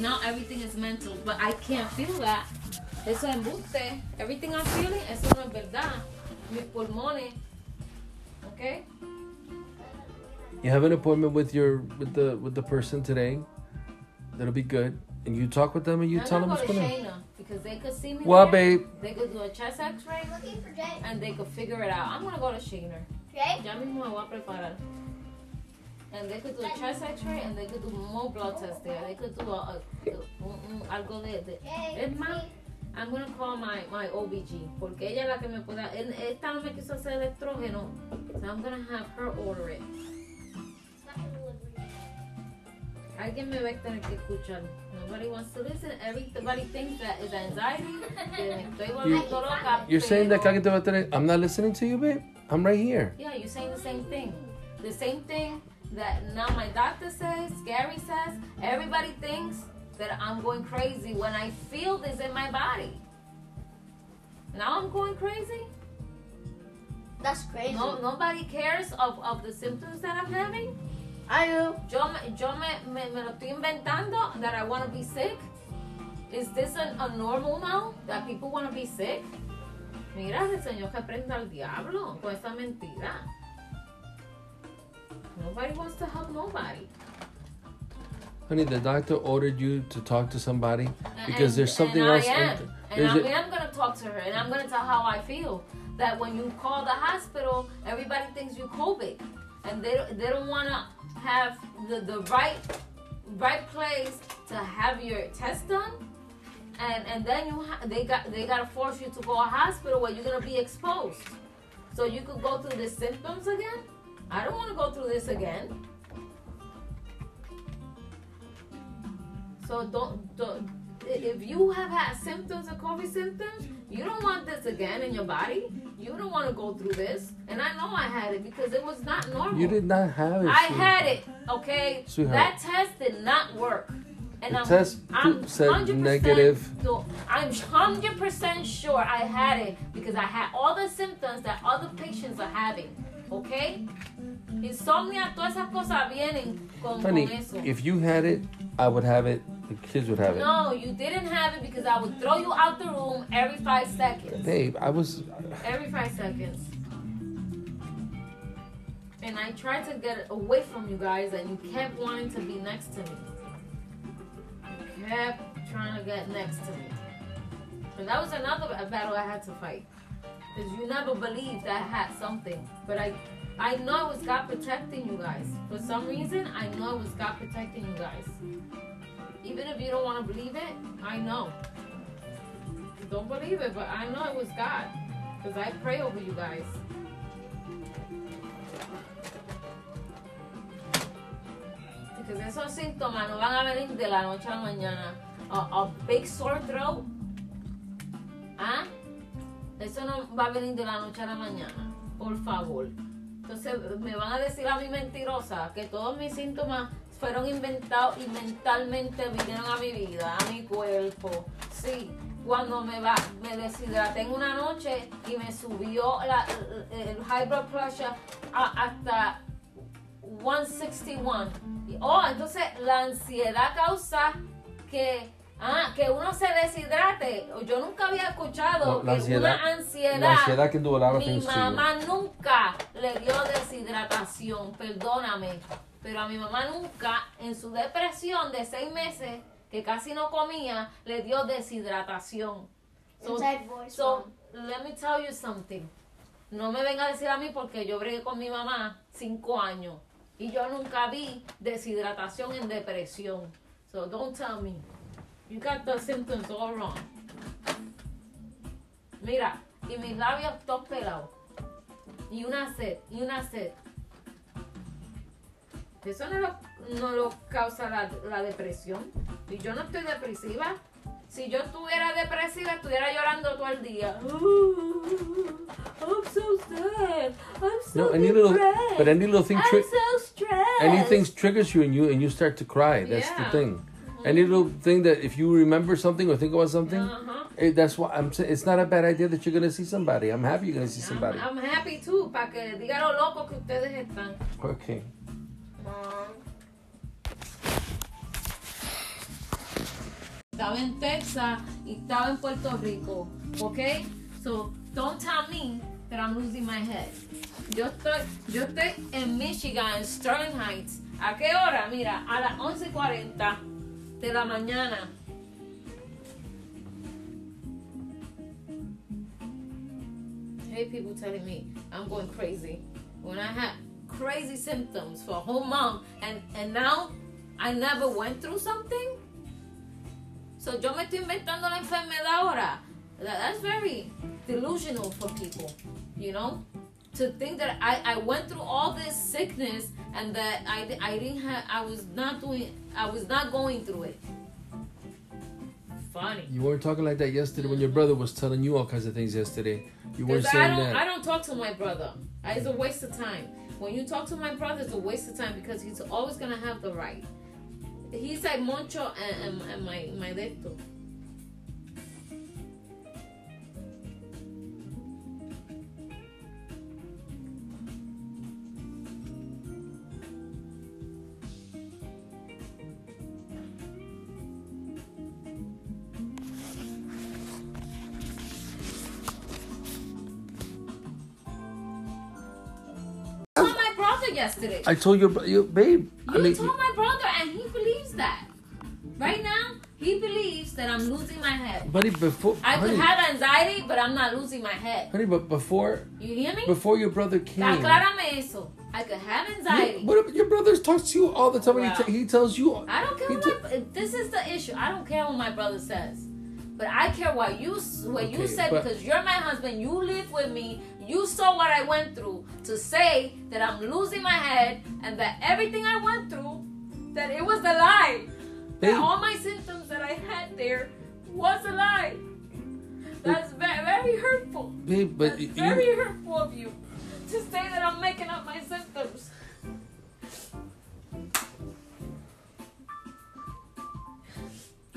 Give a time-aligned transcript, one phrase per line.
[0.00, 2.46] now everything is mental, but I can't feel that.
[3.06, 4.02] Eso es embuste.
[4.18, 5.92] Everything I'm feeling, eso no es verdad.
[6.50, 7.32] Mis pulmones.
[8.54, 8.82] Okay?
[10.62, 13.38] You have an appointment with your with the with the person today.
[14.36, 14.98] That'll be good.
[15.24, 17.06] And you talk with them and you I'm tell them gonna what's go to going
[17.06, 17.12] on.
[17.12, 18.20] Shayna because they could see me.
[18.24, 18.78] Well, there.
[18.78, 18.86] babe.
[19.00, 20.98] They could do a chest X-ray Looking for Jay.
[21.04, 22.08] and they could figure it out.
[22.08, 22.98] I'm gonna go to Shayna.
[23.32, 23.60] Jay?
[23.64, 24.74] Ya mismo me voy a preparar.
[26.18, 29.00] And they could do a chest X-ray and they could do more blood tests there.
[29.06, 29.80] They could do a, a,
[30.10, 31.58] a- algo de, de.
[31.98, 32.44] Es más,
[32.96, 35.90] I'm gonna call my, my OBG porque ella es la que me pueda.
[35.94, 37.90] Esta no me quiso hacer el estrógeno,
[38.32, 39.82] so I'm gonna have her order it.
[43.18, 44.62] Alguien me va a tener que escuchar.
[45.06, 45.90] Nobody wants to listen.
[46.04, 47.84] Everybody thinks that is anxiety.
[48.36, 49.84] que estoy volviendo loca.
[49.88, 52.22] You're saying that alguien te va a tener- I'm not listening to you, babe.
[52.50, 53.14] I'm right here.
[53.18, 54.32] Yeah, you're saying the same thing.
[54.82, 55.62] The same thing
[55.96, 59.56] that now my doctor says, Gary says, everybody thinks
[59.98, 63.00] that I'm going crazy when I feel this in my body.
[64.54, 65.62] Now I'm going crazy?
[67.22, 67.74] That's crazy.
[67.74, 70.78] No, nobody cares of, of the symptoms that I'm having?
[71.28, 71.74] I do.
[71.90, 75.38] Yo, yo me, me, me lo estoy inventando that I want to be sick?
[76.30, 79.24] Is this a, a normal now that people want to be sick?
[80.14, 83.26] Mira, el Señor que prenda al diablo con esa mentira.
[85.42, 86.86] Nobody wants to help nobody.
[88.48, 90.88] Honey, the doctor ordered you to talk to somebody
[91.26, 92.26] because And- there's something and else.
[92.28, 92.56] I am.
[92.58, 95.62] in- And I am gonna talk to her, and I'm gonna tell how I feel.
[95.98, 99.18] That when you call the hospital, everybody thinks you're COVID,
[99.64, 100.86] and they they don't wanna
[101.22, 102.58] have the, the right
[103.38, 105.92] right place to have your test done,
[106.78, 109.50] and and then you ha- they got they gotta force you to go to a
[109.60, 111.20] hospital where you're gonna be exposed,
[111.94, 113.80] so you could go through the symptoms again.
[114.30, 115.86] I don't want to go through this again.
[119.66, 120.70] So don't, don't
[121.08, 125.24] if you have had symptoms of COVID symptoms, you don't want this again in your
[125.24, 125.66] body.
[125.98, 127.32] You don't want to go through this.
[127.48, 129.58] And I know I had it because it was not normal.
[129.58, 130.48] You did not have it.
[130.48, 130.90] I sweetheart.
[130.90, 132.04] had it, okay?
[132.06, 132.36] Sweetheart.
[132.36, 133.92] That test did not work.
[134.42, 136.68] And The I'm, test I'm said 100% negative.
[137.28, 142.38] I'm 100% sure I had it because I had all the symptoms that other patients
[142.38, 142.94] are having,
[143.30, 143.86] okay?
[144.62, 147.56] Insomnia, todas esas cosas vienen con, Honey, con eso.
[147.64, 148.42] if you had it,
[148.78, 149.42] I would have it.
[149.68, 150.40] The kids would have it.
[150.40, 153.88] No, you didn't have it because I would throw you out the room every five
[153.88, 154.44] seconds.
[154.44, 155.24] Babe, I was.
[155.64, 156.68] Every five seconds.
[159.22, 162.54] And I tried to get away from you guys, and you kept wanting to be
[162.60, 163.16] next to me.
[164.98, 166.86] You kept trying to get next to me.
[167.98, 169.84] And that was another battle I had to fight.
[170.56, 172.66] Because you never believed I had something.
[172.86, 173.12] But I
[173.58, 175.46] I know it was God protecting you guys.
[175.70, 178.24] For some reason, I know it was God protecting you guys.
[179.44, 181.52] Even if you don't want to believe it, I know.
[183.10, 184.86] Don't believe it, but I know it was God.
[185.42, 186.64] Because I pray over you guys.
[192.18, 195.14] Because esos síntomas no van a venir de la noche a la mañana.
[195.50, 197.04] A, a big sore throat.
[199.78, 201.94] Eso no va a venir de la noche a la mañana.
[202.18, 202.86] Por favor.
[202.86, 208.28] Entonces me van a decir a mí mentirosa que todos mis síntomas fueron inventados y
[208.28, 211.46] mentalmente vinieron a mi vida, a mi cuerpo.
[211.72, 212.10] Sí,
[212.44, 216.46] cuando me va, me deshidraté en una noche y me subió la-
[216.90, 218.08] el high blood pressure
[218.52, 219.42] a- hasta
[220.42, 221.50] 161.
[221.88, 224.32] Y- Oh, entonces la ansiedad causa
[224.90, 227.48] que, ah, que uno se deshidrate.
[227.64, 230.18] Yo nunca había escuchado la que ansiedad- una ansiedad.
[230.20, 230.70] La ansiedad
[231.18, 235.60] Mi mamá nunca le dio deshidratación, perdóname.
[236.02, 239.40] Pero a mi mamá nunca, en su depresión de seis meses,
[239.70, 242.68] que casi no comía, le dio deshidratación.
[243.90, 245.82] So, let me tell you something.
[246.50, 249.96] No me venga a decir a mí porque yo bregué con mi mamá cinco años.
[250.38, 253.50] Y yo nunca vi deshidratación en depresión.
[253.90, 254.74] So don't tell me.
[255.48, 256.96] You got the symptoms all wrong.
[259.22, 259.54] Mira,
[259.88, 261.30] y mis labios todos pelados.
[262.30, 263.70] Y una sed, y una sed.
[266.04, 266.48] Eso no lo,
[267.00, 269.10] no lo causa la, la depresión.
[269.50, 270.76] Y yo no estoy depresiva.
[271.28, 274.16] Si yo estuviera depresiva, estuviera llorando todo el día.
[276.00, 277.32] I'm so sad.
[277.60, 278.56] I'm so No, any little,
[278.96, 280.82] but any little thing, I'm tri- so stressed.
[280.82, 283.04] anything triggers you and you and you start to cry.
[283.04, 283.50] That's the Yeah.
[283.50, 283.86] thing.
[284.26, 287.44] Any little thing that if you remember something or think about something, Uh-huh.
[287.56, 290.30] eh, that's why I'm saying it's not a bad idea that you're gonna see somebody.
[290.34, 291.38] I'm happy you're gonna see somebody.
[291.38, 294.34] I'm, I'm happy too, para que diga lo loco que ustedes están.
[294.60, 295.02] Okay.
[300.52, 303.28] estaba en Texas y estaba en Puerto Rico.
[303.60, 303.78] ¿Ok?
[304.42, 305.80] So, don't tell me
[306.10, 307.08] that I'm losing my head.
[307.70, 311.00] Yo estoy, yo estoy en Michigan, en Sterling Heights.
[311.20, 311.88] ¿A qué hora?
[311.90, 313.56] Mira, a las 11.40
[314.20, 315.08] de la mañana.
[320.70, 322.80] Hey, people telling me I'm going crazy.
[323.22, 323.72] When I had
[324.08, 327.10] crazy symptoms for a whole month and, and now
[327.58, 329.16] I never went through something.
[330.58, 332.80] So yo me estoy inventando la enfermedad ahora.
[333.18, 334.10] That, that's very
[334.46, 335.72] delusional for people,
[336.16, 336.64] you know?
[337.16, 341.40] To think that I, I went through all this sickness and that I, I didn't
[341.40, 344.20] have, I was not doing, I was not going through it.
[346.12, 346.46] Funny.
[346.50, 349.14] You weren't talking like that yesterday when your brother was telling you all kinds of
[349.14, 349.82] things yesterday.
[350.18, 350.96] You weren't Because I saying don't, that.
[350.96, 352.12] I don't talk to my brother.
[352.44, 353.46] It's a waste of time.
[353.78, 356.56] When you talk to my brother, it's a waste of time because he's always gonna
[356.56, 357.22] have the right.
[358.10, 360.76] He's like Moncho and, and, and my my recto.
[384.36, 384.82] Yesterday.
[384.86, 386.08] I told your, bro- you, babe.
[386.32, 388.44] You I mean, told my brother, and he believes that.
[389.18, 389.64] Right now,
[389.96, 391.90] he believes that I'm losing my head.
[391.90, 395.08] buddy, before, I honey, could have anxiety, but I'm not losing my head.
[395.10, 396.64] honey, but before, You hear me?
[396.66, 397.64] before your brother came.
[397.64, 398.70] Aclárame eso.
[398.92, 400.00] I could have anxiety.
[400.00, 401.78] You- what, your brother talks to you all the time.
[401.78, 402.68] and He, t- he tells you.
[402.88, 404.72] I don't care what t- my, this is the issue.
[404.76, 406.28] I don't care what my brother says.
[406.76, 407.74] But I care what you
[408.04, 409.80] what you said but- because you're my husband.
[409.80, 410.82] You live with me.
[411.00, 415.38] You saw what I went through to say that I'm losing my head and that
[415.40, 416.66] everything I went through,
[417.14, 418.26] that it was a lie.
[418.80, 420.90] That all my symptoms that I had there
[421.28, 422.16] was a lie.
[423.22, 424.64] That's very, very hurtful.
[424.84, 426.72] babe, but That's you, very hurtful of you
[427.30, 429.30] to say that I'm making up my symptoms.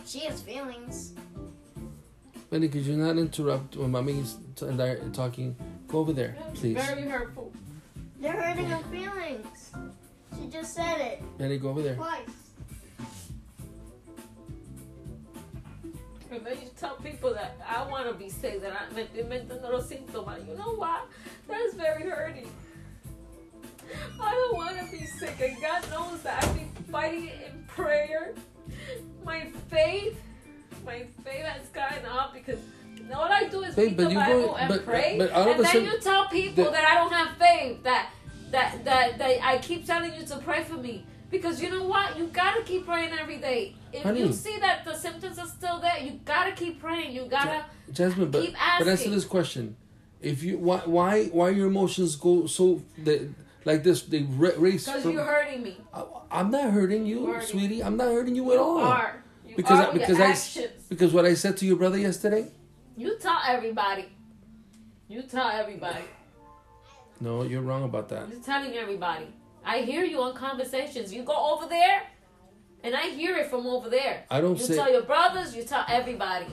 [0.05, 1.13] She has feelings.
[2.49, 5.55] Benny, could you not interrupt when mommy's t- and I are talking?
[5.87, 6.75] Go over there, please.
[6.75, 7.51] very hurtful.
[8.19, 9.71] They're hurting her feelings.
[10.37, 11.95] She just said it Benny, go over there.
[11.95, 12.27] twice.
[16.31, 19.23] And then you tell people that I want to be sick, that I me estoy
[19.25, 20.47] inventando los síntomas.
[20.47, 21.07] You know what?
[21.47, 22.49] That's very hurting.
[24.21, 27.63] I don't want to be sick, and God knows that I've been fighting it in
[27.63, 28.35] prayer.
[29.25, 30.19] My faith,
[30.85, 32.59] my faith has gotten up because
[33.13, 35.65] all I do is read the you Bible go- and but- pray, but of and
[35.65, 37.83] then you tell people the- that I don't have faith.
[37.83, 38.09] That
[38.51, 41.05] that that that I keep telling you to pray for me.
[41.31, 42.17] Because you know what?
[42.17, 43.75] You gotta keep praying every day.
[43.93, 44.21] If Honey.
[44.21, 47.11] you see that the symptoms are still there, you gotta keep praying.
[47.15, 49.75] You gotta Jasmine, but Keep but answer this question:
[50.21, 53.29] If you why why why your emotions go so they,
[53.65, 55.77] like this they ra- race because you're hurting me.
[55.93, 57.47] I, I'm not hurting you, Hurting.
[57.47, 57.83] sweetie.
[57.83, 58.79] I'm not hurting you at You all.
[58.79, 59.23] are.
[59.49, 60.19] You Because I- because
[60.57, 62.47] I- Because what I said to your brother yesterday.
[62.95, 64.05] You tell everybody.
[65.07, 66.03] You tell everybody.
[67.19, 68.29] No, you're wrong about that.
[68.29, 69.27] You're telling everybody.
[69.65, 71.13] I hear you on conversations.
[71.13, 72.03] You go over there,
[72.83, 74.25] and I hear it from over there.
[74.29, 74.75] I don't You say.
[74.75, 75.55] tell your brothers.
[75.55, 76.45] You tell everybody.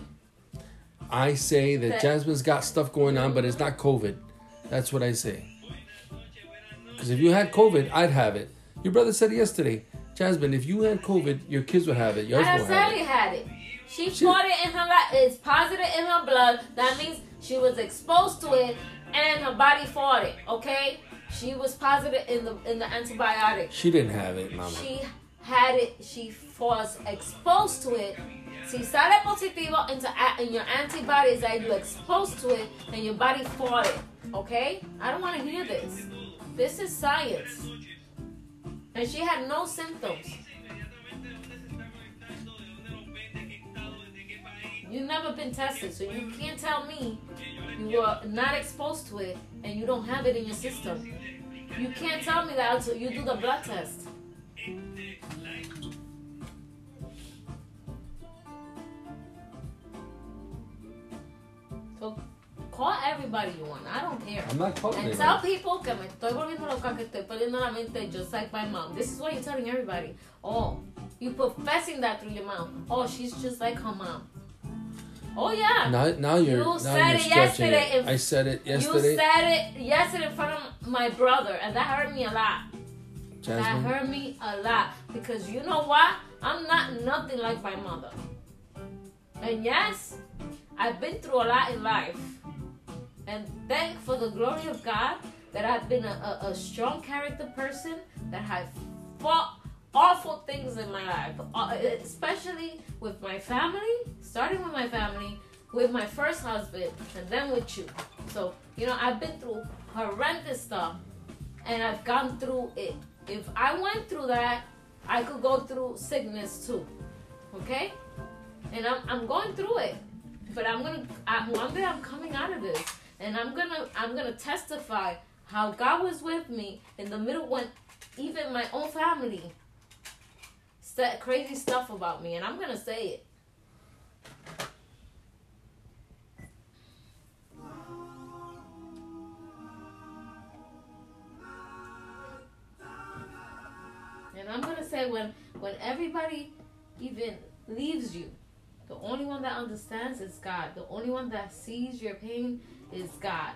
[1.11, 4.17] I say that That- Jasmine's got stuff going on, but it's not COVID.
[4.71, 5.45] That's what I say.
[6.93, 8.49] Because if you had COVID, I'd have it.
[8.83, 9.85] Your brother said yesterday,
[10.17, 12.27] Jasmine, if you had COVID, your kids would have it.
[12.27, 13.07] Yours won't have Araceli it.
[13.07, 13.47] had it.
[13.89, 15.11] She She- fought it in her life.
[15.13, 16.61] It's positive in her blood.
[16.75, 18.77] That means she was exposed to it,
[19.13, 20.35] and her body fought it.
[20.49, 23.69] Okay, she was positive in the in the antibiotic.
[23.71, 24.71] She didn't have it, Mama.
[24.75, 25.01] She
[25.43, 25.97] had it.
[26.03, 28.19] She was exposed to it.
[28.67, 33.15] Si sale positivo into a- in your antibodies that you exposed to it, and your
[33.15, 33.99] body fought it.
[34.35, 36.07] Okay, I don't want to hear this.
[36.57, 37.69] This is science.
[38.97, 40.27] And she had no symptoms.
[44.91, 47.19] You've never been tested, so you can't tell me
[47.79, 51.13] you were not exposed to it and you don't have it in your system.
[51.79, 54.06] You can't tell me that until you do the blood test.
[63.27, 63.83] Everybody you want.
[63.93, 64.45] I don't care.
[64.49, 67.71] I'm not calling And tell people que me estoy volviendo loca, que estoy perdiendo la
[67.73, 68.95] mente just like my mom.
[68.95, 70.15] This is what you're telling everybody.
[70.45, 70.79] Oh,
[71.19, 72.69] you professing that through your mouth.
[72.91, 74.29] Oh, she's just like her mom.
[75.37, 75.91] Oh yeah.
[75.91, 78.03] Now, now you're You now said you're it stretching yesterday it.
[78.05, 79.11] in- I said it yesterday.
[79.11, 79.45] You said
[79.77, 82.61] it yesterday in front of my brother, and that hurt me a lot.
[83.43, 83.83] Jasmine?
[83.83, 86.15] That hurt me a lot because you know what?
[86.43, 88.11] I'm not nothing like my mother.
[89.43, 90.17] And yes,
[90.79, 92.17] I've been through a lot in life.
[93.27, 95.17] And thank for the glory of God
[95.53, 97.97] that I've been a, a, a strong character person
[98.31, 98.69] that I've
[99.19, 99.61] fought
[99.95, 105.41] awful things in my life, uh, especially with my family, starting with my family,
[105.73, 107.87] with my first husband, and then with you.
[108.29, 109.63] So, you know, I've been through
[109.95, 110.97] horrendous stuff
[111.65, 112.95] and I've gone through it.
[113.27, 114.65] If I went through that,
[115.09, 116.87] I could go through sickness too.
[117.63, 117.93] Okay?
[118.73, 119.97] And I'm, I'm going through it.
[120.55, 122.81] But I'm gonna I, one day I'm coming out of this
[123.21, 127.67] and I'm gonna I'm gonna testify how God was with me in the middle when
[128.17, 129.43] even my own family
[130.81, 133.27] said crazy stuff about me and I'm gonna say it.
[144.39, 146.53] And I'm gonna say when when everybody
[147.01, 147.37] even
[147.69, 148.31] leaves you,
[148.89, 150.71] the only one that understands is God.
[150.75, 152.61] The only one that sees your pain
[152.93, 153.53] is God.